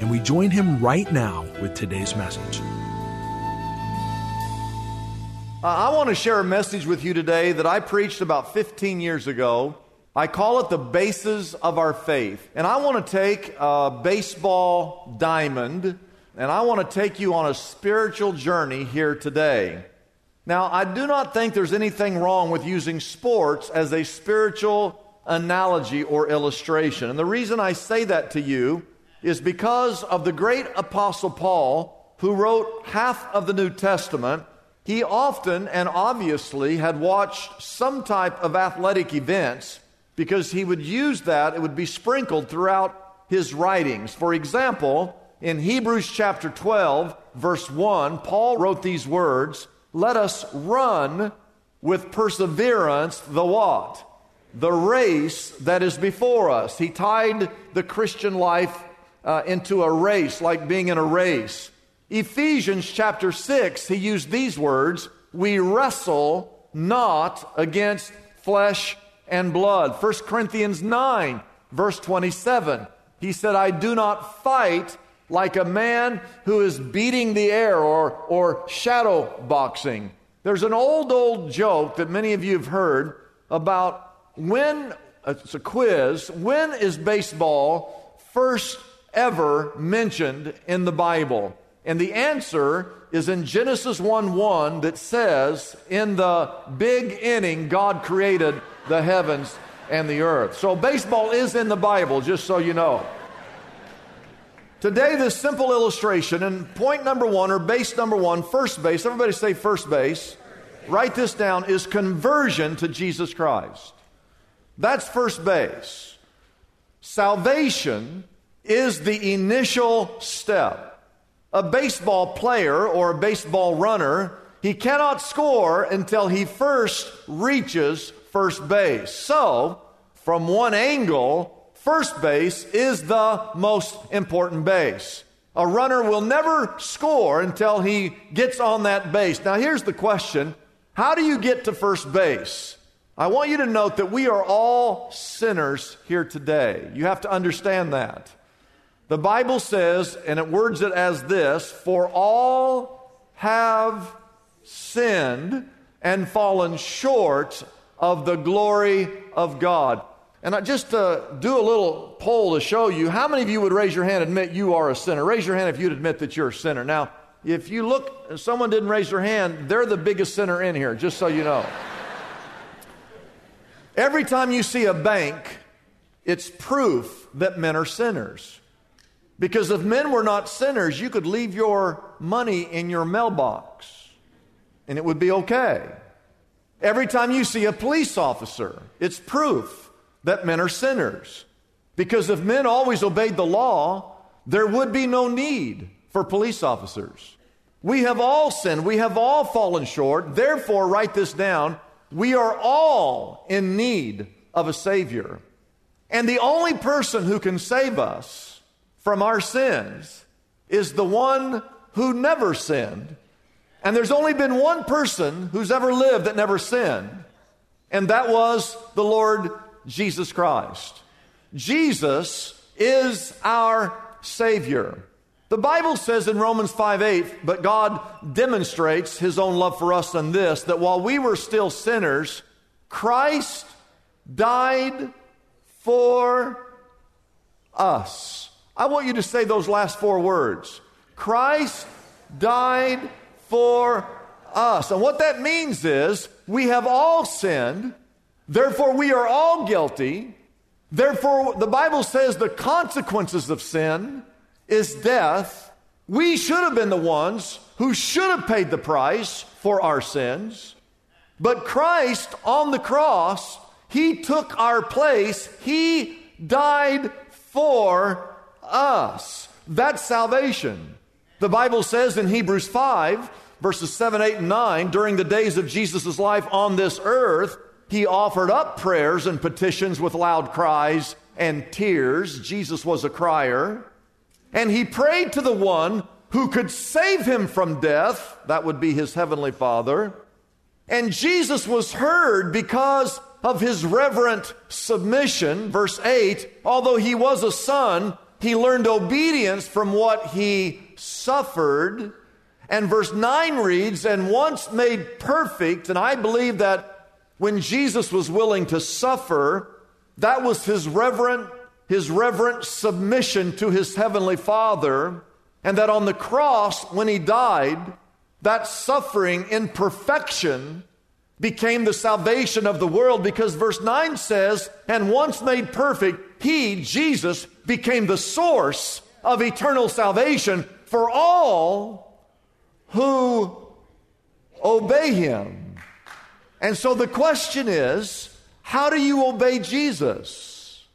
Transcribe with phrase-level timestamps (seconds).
[0.00, 2.60] and we join him right now with today's message.
[5.62, 9.26] I want to share a message with you today that I preached about 15 years
[9.26, 9.76] ago.
[10.14, 12.48] I call it the bases of our faith.
[12.54, 15.98] And I want to take a baseball diamond
[16.36, 19.84] and I want to take you on a spiritual journey here today.
[20.46, 26.04] Now, I do not think there's anything wrong with using sports as a spiritual analogy
[26.04, 27.10] or illustration.
[27.10, 28.86] And the reason I say that to you
[29.22, 34.44] is because of the great Apostle Paul, who wrote half of the New Testament.
[34.84, 39.80] He often and obviously had watched some type of athletic events
[40.16, 44.14] because he would use that, it would be sprinkled throughout his writings.
[44.14, 51.30] For example, in Hebrews chapter 12, verse 1, Paul wrote these words Let us run
[51.80, 54.04] with perseverance the what?
[54.54, 56.78] The race that is before us.
[56.78, 58.76] He tied the Christian life
[59.24, 61.70] uh, into a race, like being in a race.
[62.10, 68.12] Ephesians chapter 6, he used these words We wrestle not against
[68.42, 70.02] flesh and blood.
[70.02, 72.86] 1 Corinthians 9, verse 27,
[73.20, 74.96] he said, I do not fight
[75.28, 80.12] like a man who is beating the air or, or shadow boxing.
[80.42, 83.20] There's an old, old joke that many of you have heard
[83.50, 84.94] about when,
[85.26, 88.78] it's a quiz, when is baseball first
[89.18, 91.58] ever mentioned in the Bible?
[91.84, 98.04] And the answer is in Genesis 1 1 that says, In the big inning, God
[98.04, 99.56] created the heavens
[99.90, 100.56] and the earth.
[100.56, 103.04] So baseball is in the Bible, just so you know.
[104.80, 109.32] Today, this simple illustration, and point number one, or base number one, first base, everybody
[109.32, 110.36] say first base.
[110.86, 113.92] Write this down, is conversion to Jesus Christ.
[114.78, 116.16] That's first base.
[117.00, 118.24] Salvation
[118.68, 121.02] is the initial step.
[121.52, 128.68] A baseball player or a baseball runner, he cannot score until he first reaches first
[128.68, 129.10] base.
[129.10, 129.80] So,
[130.14, 135.24] from one angle, first base is the most important base.
[135.56, 139.44] A runner will never score until he gets on that base.
[139.44, 140.54] Now, here's the question
[140.92, 142.76] How do you get to first base?
[143.16, 146.88] I want you to note that we are all sinners here today.
[146.94, 148.30] You have to understand that.
[149.08, 154.14] The Bible says, and it words it as this For all have
[154.62, 155.68] sinned
[156.02, 157.62] and fallen short
[157.98, 160.02] of the glory of God.
[160.42, 163.60] And I just uh, do a little poll to show you how many of you
[163.60, 165.24] would raise your hand and admit you are a sinner?
[165.24, 166.84] Raise your hand if you'd admit that you're a sinner.
[166.84, 167.10] Now,
[167.44, 171.18] if you look, someone didn't raise their hand, they're the biggest sinner in here, just
[171.18, 171.66] so you know.
[173.96, 175.58] Every time you see a bank,
[176.24, 178.60] it's proof that men are sinners.
[179.38, 183.98] Because if men were not sinners, you could leave your money in your mailbox
[184.88, 185.86] and it would be okay.
[186.80, 189.90] Every time you see a police officer, it's proof
[190.24, 191.44] that men are sinners.
[191.94, 197.36] Because if men always obeyed the law, there would be no need for police officers.
[197.82, 198.84] We have all sinned.
[198.84, 200.34] We have all fallen short.
[200.34, 201.78] Therefore, write this down.
[202.10, 205.40] We are all in need of a Savior.
[206.08, 208.57] And the only person who can save us
[209.08, 210.24] from our sins
[210.68, 211.62] is the one
[211.92, 213.16] who never sinned
[213.82, 217.24] and there's only been one person who's ever lived that never sinned,
[217.90, 219.50] and that was the Lord
[219.86, 221.00] Jesus Christ.
[221.54, 225.02] Jesus is our Savior.
[225.48, 228.00] The Bible says in Romans 5 8, but God
[228.34, 232.42] demonstrates his own love for us in this, that while we were still sinners,
[232.88, 233.64] Christ
[234.32, 235.14] died
[235.80, 236.58] for
[237.72, 238.47] us.
[238.78, 240.80] I want you to say those last four words.
[241.16, 241.84] Christ
[242.38, 243.00] died
[243.48, 244.06] for
[244.54, 244.92] us.
[244.92, 247.92] And what that means is we have all sinned,
[248.48, 250.36] therefore we are all guilty.
[250.92, 254.22] Therefore, the Bible says the consequences of sin
[254.68, 255.70] is death.
[256.06, 260.76] We should have been the ones who should have paid the price for our sins.
[261.40, 263.58] But Christ on the cross,
[263.88, 265.48] He took our place.
[265.60, 268.37] He died for
[268.68, 269.48] us.
[269.66, 270.94] That's salvation.
[271.40, 273.30] The Bible says in Hebrews 5,
[273.60, 277.56] verses 7, 8, and 9, during the days of Jesus' life on this earth,
[277.88, 282.40] he offered up prayers and petitions with loud cries and tears.
[282.40, 283.84] Jesus was a crier.
[284.52, 288.36] And he prayed to the one who could save him from death.
[288.46, 290.12] That would be his heavenly Father.
[290.88, 295.70] And Jesus was heard because of his reverent submission.
[295.70, 302.12] Verse 8 Although he was a son, he learned obedience from what he suffered.
[302.68, 307.08] And verse 9 reads, And once made perfect, and I believe that
[307.38, 309.82] when Jesus was willing to suffer,
[310.18, 311.50] that was his reverent,
[311.88, 315.22] his reverent submission to his heavenly Father.
[315.64, 317.94] And that on the cross, when he died,
[318.42, 320.84] that suffering in perfection
[321.40, 326.82] became the salvation of the world because verse 9 says, And once made perfect, he,
[326.82, 332.18] Jesus, became the source of eternal salvation for all
[332.88, 333.56] who
[334.62, 335.76] obey him.
[336.60, 340.86] And so the question is how do you obey Jesus?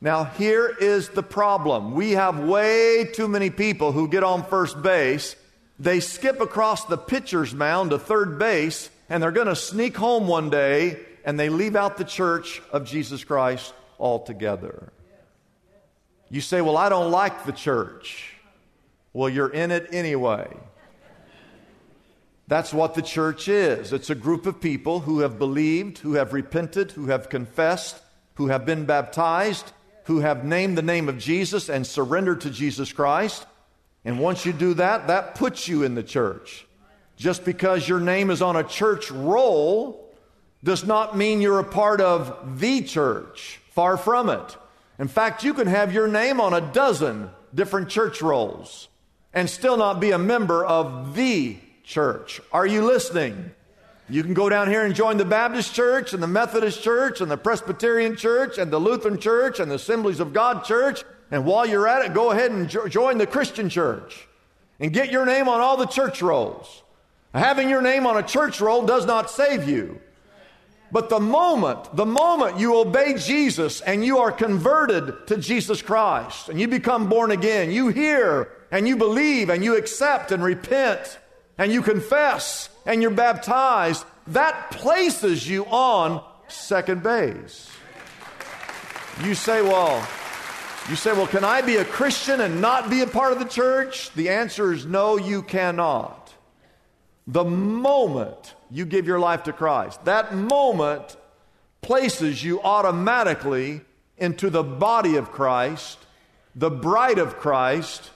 [0.00, 1.92] Now, here is the problem.
[1.92, 5.34] We have way too many people who get on first base.
[5.78, 10.28] They skip across the pitcher's mound to third base, and they're going to sneak home
[10.28, 14.92] one day, and they leave out the church of Jesus Christ altogether.
[16.30, 18.34] You say, Well, I don't like the church.
[19.12, 20.48] Well, you're in it anyway.
[22.46, 23.92] That's what the church is.
[23.92, 28.00] It's a group of people who have believed, who have repented, who have confessed,
[28.34, 29.72] who have been baptized,
[30.04, 33.44] who have named the name of Jesus and surrendered to Jesus Christ.
[34.04, 36.66] And once you do that, that puts you in the church.
[37.18, 40.08] Just because your name is on a church roll
[40.62, 43.60] does not mean you're a part of the church.
[43.72, 44.56] Far from it.
[45.00, 48.88] In fact, you can have your name on a dozen different church rolls
[49.34, 52.40] and still not be a member of the church.
[52.52, 53.50] Are you listening?
[54.08, 57.30] You can go down here and join the Baptist church and the Methodist church and
[57.30, 61.04] the Presbyterian church and the Lutheran church and the Assemblies of God church.
[61.32, 64.28] And while you're at it, go ahead and jo- join the Christian church
[64.78, 66.82] and get your name on all the church rolls.
[67.34, 70.00] Having your name on a church roll does not save you.
[70.90, 76.48] But the moment, the moment you obey Jesus and you are converted to Jesus Christ
[76.48, 81.18] and you become born again, you hear and you believe and you accept and repent
[81.58, 87.70] and you confess and you're baptized, that places you on second base.
[89.22, 90.06] You say, well,
[90.88, 93.44] you say, well, can I be a Christian and not be a part of the
[93.44, 94.10] church?
[94.12, 96.27] The answer is no, you cannot.
[97.28, 101.16] The moment you give your life to Christ, that moment
[101.82, 103.82] places you automatically
[104.16, 105.98] into the body of Christ,
[106.56, 108.10] the bride of Christ,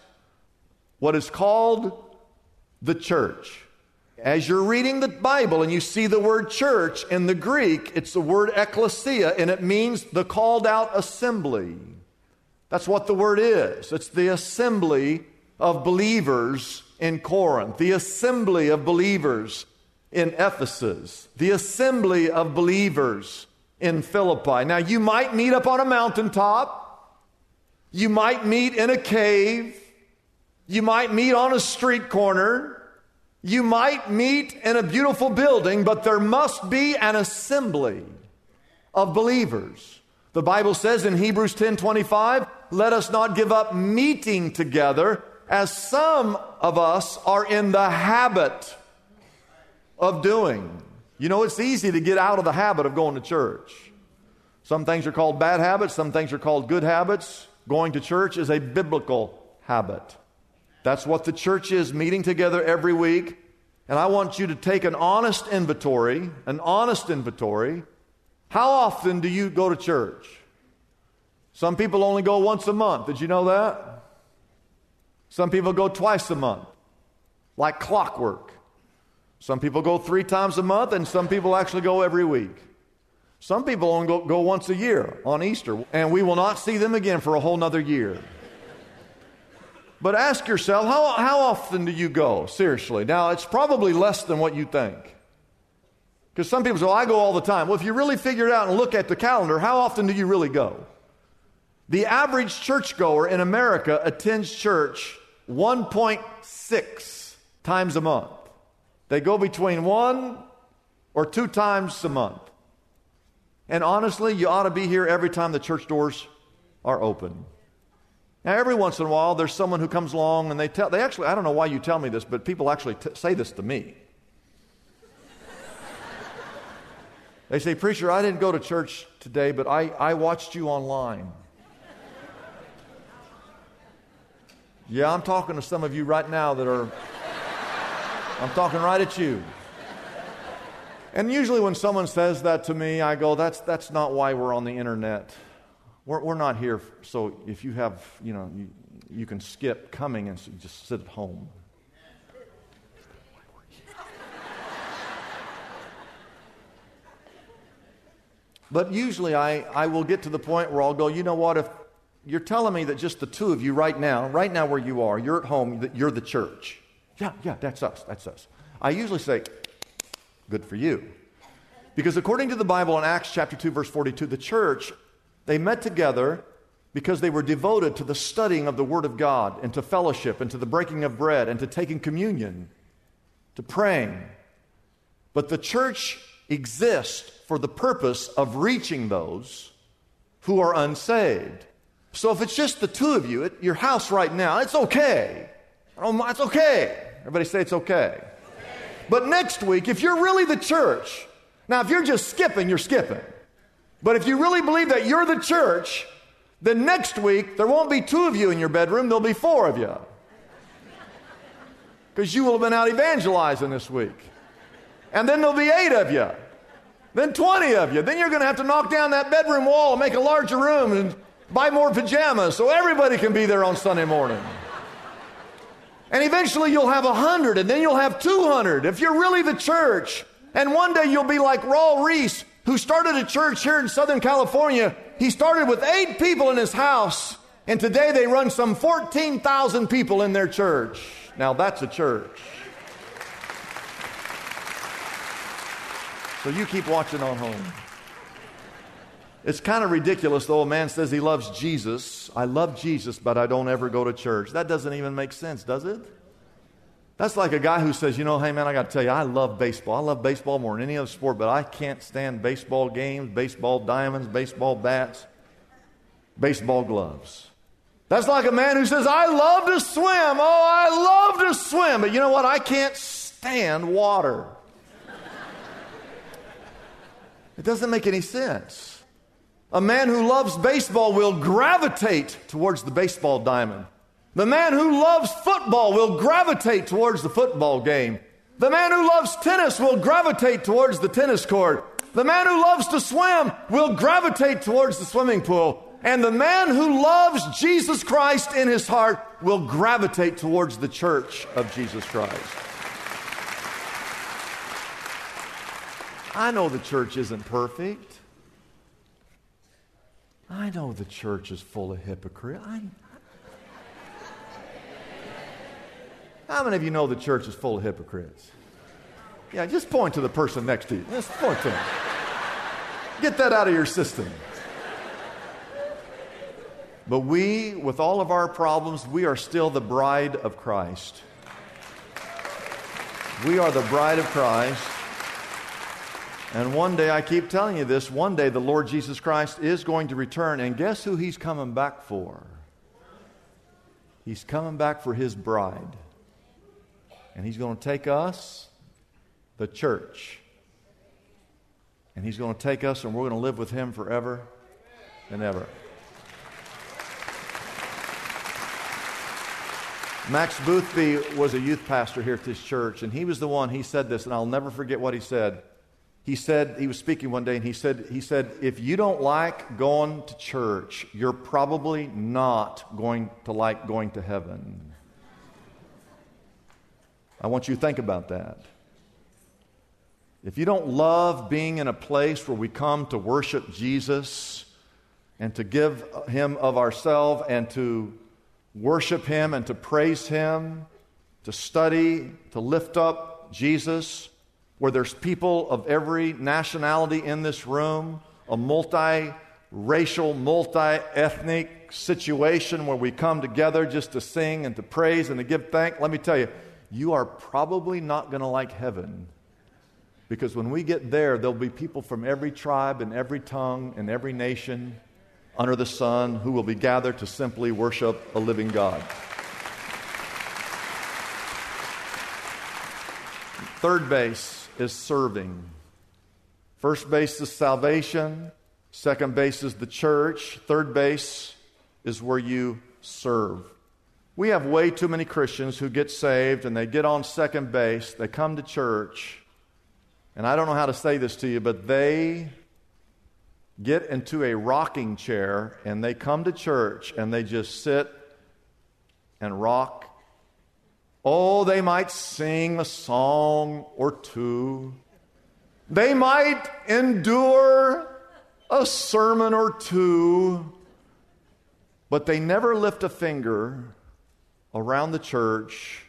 [0.99, 2.17] what is called
[2.81, 3.61] the church.
[4.17, 8.15] As you're reading the Bible and you see the word church in the Greek, it's
[8.15, 11.77] the word ecclesia and it means the called out assembly.
[12.71, 13.93] That's what the word is.
[13.93, 15.25] It's the assembly
[15.61, 19.67] of believers in Corinth, the assembly of believers
[20.11, 23.47] in Ephesus, the assembly of believers
[23.81, 24.65] in Philippi.
[24.65, 26.79] Now, you might meet up on a mountaintop,
[27.91, 29.77] you might meet in a cave,
[30.67, 32.79] you might meet on a street corner.
[33.43, 38.05] You might meet in a beautiful building, but there must be an assembly
[38.95, 40.01] of believers.
[40.33, 45.71] The Bible says in Hebrews 10 25, let us not give up meeting together as
[45.77, 48.75] some of us are in the habit
[49.99, 50.83] of doing.
[51.19, 53.71] You know, it's easy to get out of the habit of going to church.
[54.63, 57.47] Some things are called bad habits, some things are called good habits.
[57.69, 60.17] Going to church is a biblical habit.
[60.85, 63.37] That's what the church is, meeting together every week.
[63.89, 67.83] And I want you to take an honest inventory, an honest inventory.
[68.49, 70.27] How often do you go to church?
[71.53, 73.07] Some people only go once a month.
[73.07, 73.92] Did you know that?
[75.33, 76.69] Some people go twice a month,
[77.57, 78.53] like clockwork.
[79.39, 82.55] Some people go three times a month, and some people actually go every week.
[83.41, 86.77] Some people only go, go once a year on Easter, and we will not see
[86.77, 88.23] them again for a whole nother year.
[90.03, 92.45] But ask yourself, how, how often do you go?
[92.45, 93.07] Seriously.
[93.07, 95.17] Now, it's probably less than what you think.
[96.35, 97.69] Because some people say, well, I go all the time.
[97.69, 100.13] Well, if you really figure it out and look at the calendar, how often do
[100.13, 100.85] you really go?
[101.89, 105.21] The average churchgoer in America attends church
[105.51, 108.31] 1.6 times a month.
[109.09, 110.39] They go between one
[111.15, 112.41] or two times a month.
[113.69, 116.27] And honestly, you ought to be here every time the church doors
[116.85, 117.45] are open.
[118.45, 121.01] Now, every once in a while, there's someone who comes along and they tell, they
[121.01, 123.53] actually, I don't know why you tell me this, but people actually t- say this
[123.53, 123.95] to me.
[127.51, 131.33] they say, Preacher, I didn't go to church today, but I, I watched you online.
[134.93, 136.87] Yeah, I'm talking to some of you right now that are,
[138.41, 139.43] I'm talking right at you.
[141.15, 144.53] And usually when someone says that to me, I go, that's, that's not why we're
[144.53, 145.35] on the internet.
[146.05, 148.69] We're, we're not here, so if you have, you know, you,
[149.11, 151.49] you can skip coming and just sit at home.
[158.71, 161.57] But usually I, I will get to the point where I'll go, you know what,
[161.57, 161.69] if
[162.25, 165.03] you're telling me that just the two of you right now, right now where you
[165.03, 166.81] are, you're at home, that you're the church.
[167.19, 168.47] Yeah, yeah, that's us, that's us.
[168.81, 169.43] I usually say,
[170.49, 171.05] good for you.
[171.95, 174.93] Because according to the Bible in Acts chapter 2, verse 42, the church
[175.47, 176.45] they met together
[176.95, 180.41] because they were devoted to the studying of the Word of God and to fellowship
[180.41, 182.69] and to the breaking of bread and to taking communion,
[183.57, 184.23] to praying.
[185.33, 189.73] But the church exists for the purpose of reaching those
[190.43, 191.67] who are unsaved.
[192.13, 195.49] So if it's just the two of you at your house right now, it's okay.
[196.01, 197.09] It's okay.
[197.21, 198.19] Everybody say it's okay.
[198.19, 198.25] okay.
[199.09, 201.27] But next week, if you're really the church,
[201.69, 203.21] now if you're just skipping, you're skipping.
[204.03, 206.07] But if you really believe that you're the church,
[206.63, 209.67] Then next week, there won't be two of you in your bedroom, there'll be four
[209.67, 209.99] of you.
[212.15, 214.17] Because you will have been out evangelizing this week.
[215.13, 216.31] And then there'll be eight of you.
[217.15, 218.01] Then 20 of you.
[218.03, 220.57] Then you're going to have to knock down that bedroom wall and make a larger
[220.57, 221.15] room and
[221.53, 224.43] buy more pajamas so everybody can be there on Sunday morning.
[226.11, 230.25] And eventually you'll have 100 and then you'll have 200 if you're really the church.
[230.55, 234.21] And one day you'll be like Raul Ries, who started a church here in Southern
[234.21, 234.95] California.
[235.19, 240.23] He started with eight people in his house, and today they run some 14,000 people
[240.23, 241.01] in their church.
[241.39, 242.39] Now that's a church.
[246.43, 247.73] So you keep watching on home.
[249.45, 250.63] It's kind of ridiculous, though.
[250.63, 252.31] A man says he loves Jesus.
[252.37, 254.51] I love Jesus, but I don't ever go to church.
[254.51, 256.01] That doesn't even make sense, does it?
[257.17, 259.11] That's like a guy who says, you know, hey man, I got to tell you,
[259.11, 259.95] I love baseball.
[259.95, 263.81] I love baseball more than any other sport, but I can't stand baseball games, baseball
[263.81, 265.27] diamonds, baseball bats,
[266.39, 267.49] baseball gloves.
[268.09, 270.05] That's like a man who says, I love to swim.
[270.07, 272.03] Oh, I love to swim.
[272.03, 272.45] But you know what?
[272.45, 274.47] I can't stand water.
[277.57, 278.92] it doesn't make any sense.
[279.73, 283.87] A man who loves baseball will gravitate towards the baseball diamond.
[284.35, 288.19] The man who loves football will gravitate towards the football game.
[288.59, 292.03] The man who loves tennis will gravitate towards the tennis court.
[292.13, 295.89] The man who loves to swim will gravitate towards the swimming pool.
[296.03, 301.47] And the man who loves Jesus Christ in his heart will gravitate towards the church
[301.55, 302.35] of Jesus Christ.
[306.35, 308.19] I know the church isn't perfect.
[310.53, 312.63] I know the church is full of hypocrites.
[316.47, 318.51] How many of you know the church is full of hypocrites?
[319.53, 321.07] Yeah, just point to the person next to you.
[321.11, 321.85] Just point to them.
[323.23, 324.31] Get that out of your system.
[327.09, 331.23] But we, with all of our problems, we are still the bride of Christ.
[333.47, 335.02] We are the bride of Christ.
[336.55, 339.85] And one day, I keep telling you this, one day the Lord Jesus Christ is
[339.85, 340.61] going to return.
[340.61, 342.47] And guess who he's coming back for?
[344.27, 345.97] He's coming back for his bride.
[347.35, 348.69] And he's going to take us,
[349.57, 350.41] the church,
[352.15, 354.43] and he's going to take us and we're going to live with him forever
[355.31, 355.67] and ever.
[360.31, 363.71] Max Boothby was a youth pastor here at this church, and he was the one,
[363.71, 365.63] he said this, and I'll never forget what he said
[366.25, 369.21] he said he was speaking one day and he said he said if you don't
[369.21, 374.93] like going to church you're probably not going to like going to heaven.
[377.41, 378.59] I want you to think about that.
[380.45, 384.65] If you don't love being in a place where we come to worship jesus
[385.41, 388.17] and to give him of ourselves and to
[388.75, 390.87] worship him and to praise him
[391.45, 394.29] to study to lift up jesus
[394.83, 399.33] where there's people of every nationality in this room, a multi
[399.71, 405.39] racial, multi ethnic situation where we come together just to sing and to praise and
[405.39, 406.49] to give thanks, let me tell you,
[406.91, 409.29] you are probably not going to like heaven.
[410.29, 414.11] Because when we get there, there'll be people from every tribe and every tongue and
[414.11, 414.99] every nation
[415.57, 419.01] under the sun who will be gathered to simply worship a living God.
[423.79, 425.65] Third base is serving.
[426.77, 428.51] First base is salvation.
[428.91, 430.59] Second base is the church.
[430.67, 431.55] Third base
[432.05, 433.65] is where you serve.
[434.35, 438.15] We have way too many Christians who get saved and they get on second base,
[438.15, 439.43] they come to church,
[440.35, 442.49] and I don't know how to say this to you, but they
[443.83, 448.11] get into a rocking chair and they come to church and they just sit
[449.41, 450.09] and rock
[451.25, 454.95] Oh, they might sing a song or two.
[455.89, 458.09] They might endure
[458.71, 460.73] a sermon or two,
[462.11, 463.95] but they never lift a finger
[464.75, 466.07] around the church,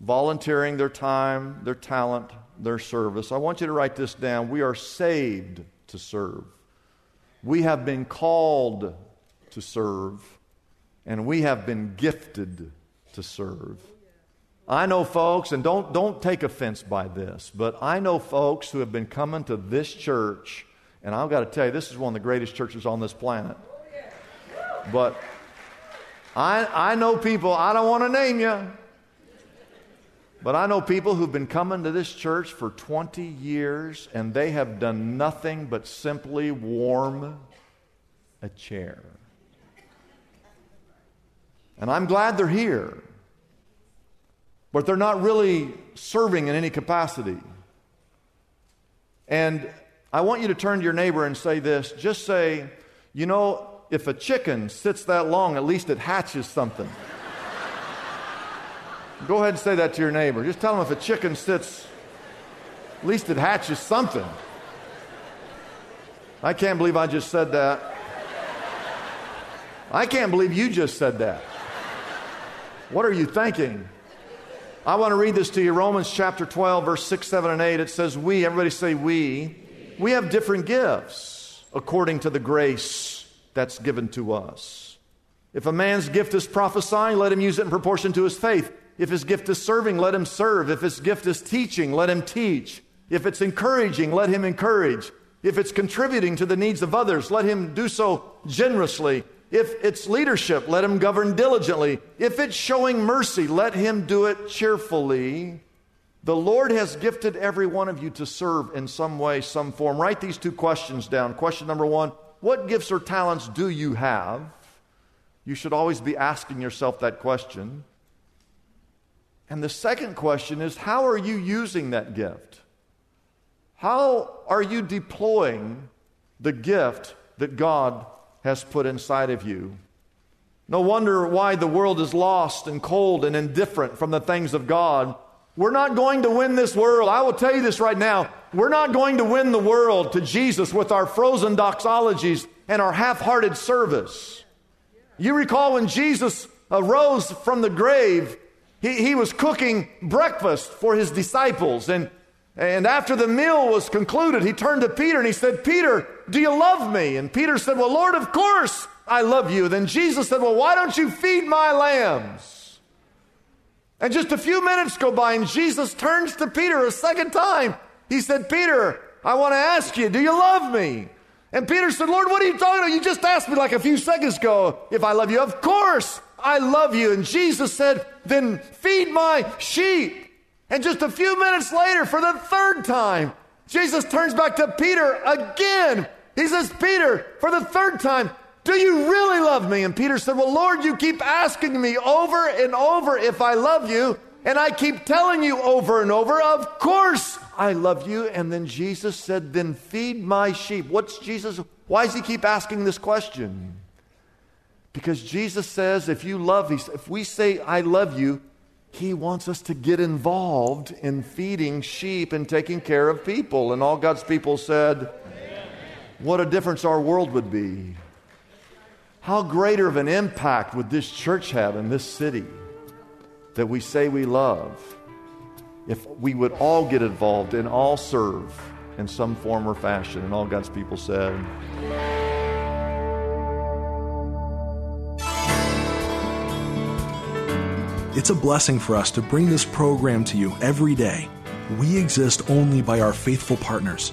[0.00, 3.32] volunteering their time, their talent, their service.
[3.32, 4.48] I want you to write this down.
[4.48, 6.44] We are saved to serve.
[7.42, 8.94] We have been called
[9.50, 10.22] to serve,
[11.04, 12.70] and we have been gifted
[13.14, 13.78] to serve.
[14.70, 18.78] I know folks, and don't, don't take offense by this, but I know folks who
[18.78, 20.64] have been coming to this church,
[21.02, 23.12] and I've got to tell you, this is one of the greatest churches on this
[23.12, 23.56] planet.
[24.92, 25.20] But
[26.36, 28.70] I, I know people, I don't want to name you,
[30.40, 34.52] but I know people who've been coming to this church for 20 years, and they
[34.52, 37.40] have done nothing but simply warm
[38.40, 39.02] a chair.
[41.76, 43.02] And I'm glad they're here.
[44.72, 47.38] But they're not really serving in any capacity.
[49.26, 49.68] And
[50.12, 51.92] I want you to turn to your neighbor and say this.
[51.92, 52.68] Just say,
[53.12, 56.88] you know, if a chicken sits that long, at least it hatches something.
[59.28, 60.44] Go ahead and say that to your neighbor.
[60.44, 61.86] Just tell them if a chicken sits,
[63.00, 64.26] at least it hatches something.
[66.42, 67.96] I can't believe I just said that.
[69.92, 71.42] I can't believe you just said that.
[72.90, 73.88] What are you thinking?
[74.90, 75.72] I want to read this to you.
[75.72, 77.78] Romans chapter 12, verse 6, 7, and 8.
[77.78, 79.54] It says, We, everybody say we,
[80.00, 83.24] we have different gifts according to the grace
[83.54, 84.98] that's given to us.
[85.54, 88.72] If a man's gift is prophesying, let him use it in proportion to his faith.
[88.98, 90.70] If his gift is serving, let him serve.
[90.70, 92.82] If his gift is teaching, let him teach.
[93.10, 95.12] If it's encouraging, let him encourage.
[95.44, 99.22] If it's contributing to the needs of others, let him do so generously.
[99.50, 101.98] If it's leadership, let him govern diligently.
[102.18, 105.60] If it's showing mercy, let him do it cheerfully.
[106.22, 109.98] The Lord has gifted every one of you to serve in some way, some form.
[109.98, 111.34] Write these two questions down.
[111.34, 114.42] Question number one What gifts or talents do you have?
[115.44, 117.84] You should always be asking yourself that question.
[119.48, 122.60] And the second question is How are you using that gift?
[123.74, 125.88] How are you deploying
[126.38, 128.06] the gift that God
[128.42, 129.76] has put inside of you.
[130.68, 134.66] No wonder why the world is lost and cold and indifferent from the things of
[134.66, 135.16] God.
[135.56, 137.08] We're not going to win this world.
[137.08, 138.32] I will tell you this right now.
[138.54, 142.92] We're not going to win the world to Jesus with our frozen doxologies and our
[142.92, 144.44] half hearted service.
[145.18, 148.36] You recall when Jesus arose from the grave,
[148.80, 151.88] he, he was cooking breakfast for his disciples.
[151.88, 152.10] And
[152.56, 156.40] and after the meal was concluded, he turned to Peter and he said, Peter, do
[156.40, 157.16] you love me?
[157.16, 159.68] And Peter said, Well, Lord, of course I love you.
[159.68, 162.60] Then Jesus said, Well, why don't you feed my lambs?
[164.00, 167.74] And just a few minutes go by, and Jesus turns to Peter a second time.
[168.08, 171.08] He said, Peter, I want to ask you, do you love me?
[171.52, 172.94] And Peter said, Lord, what are you talking about?
[172.94, 175.40] You just asked me like a few seconds ago if I love you.
[175.40, 177.12] Of course I love you.
[177.12, 180.30] And Jesus said, Then feed my sheep.
[180.70, 183.32] And just a few minutes later, for the third time,
[183.66, 186.06] Jesus turns back to Peter again.
[186.34, 188.30] He says, Peter, for the third time,
[188.64, 189.84] do you really love me?
[189.84, 193.90] And Peter said, Well, Lord, you keep asking me over and over if I love
[193.90, 194.18] you.
[194.44, 198.28] And I keep telling you over and over, Of course I love you.
[198.28, 200.86] And then Jesus said, Then feed my sheep.
[200.88, 201.60] What's Jesus?
[201.86, 203.76] Why does he keep asking this question?
[204.92, 208.42] Because Jesus says, If you love, if we say, I love you,
[208.92, 213.72] he wants us to get involved in feeding sheep and taking care of people.
[213.72, 215.08] And all God's people said,
[216.20, 217.96] What a difference our world would be.
[219.22, 222.44] How greater of an impact would this church have in this city
[223.54, 224.96] that we say we love
[225.88, 228.52] if we would all get involved and all serve
[228.98, 230.22] in some form or fashion?
[230.22, 231.34] And all God's people said,
[238.14, 241.30] It's a blessing for us to bring this program to you every day.
[241.78, 244.12] We exist only by our faithful partners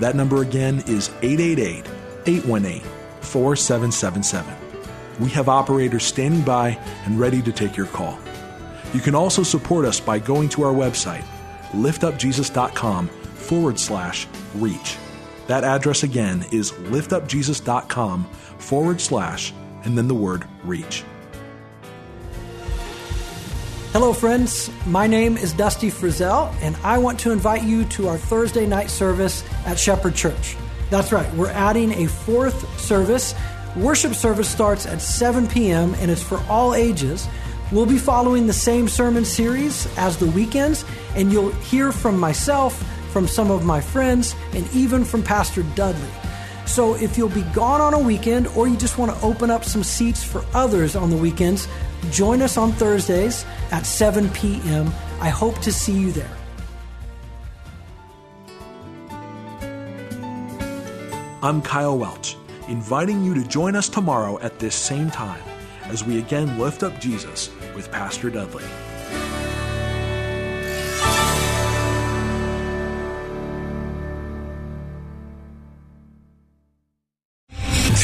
[0.00, 1.84] That number again is 888
[2.26, 2.82] 818
[3.20, 4.54] 4777.
[5.20, 8.18] We have operators standing by and ready to take your call.
[8.94, 11.24] You can also support us by going to our website,
[11.72, 14.96] liftupjesus.com forward slash reach.
[15.46, 18.24] That address again is liftupjesus.com
[18.58, 19.52] forward slash
[19.84, 21.04] and then the word reach.
[23.92, 24.70] Hello, friends.
[24.84, 28.90] My name is Dusty Frizzell, and I want to invite you to our Thursday night
[28.90, 30.58] service at Shepherd Church.
[30.90, 33.34] That's right, we're adding a fourth service.
[33.76, 37.26] Worship service starts at 7 p.m., and it's for all ages.
[37.72, 40.84] We'll be following the same sermon series as the weekends,
[41.16, 42.76] and you'll hear from myself,
[43.10, 46.10] from some of my friends, and even from Pastor Dudley.
[46.68, 49.64] So if you'll be gone on a weekend or you just want to open up
[49.64, 51.66] some seats for others on the weekends,
[52.10, 54.92] join us on Thursdays at 7 p.m.
[55.20, 56.30] I hope to see you there.
[61.42, 62.36] I'm Kyle Welch,
[62.68, 65.42] inviting you to join us tomorrow at this same time
[65.84, 68.64] as we again lift up Jesus with Pastor Dudley.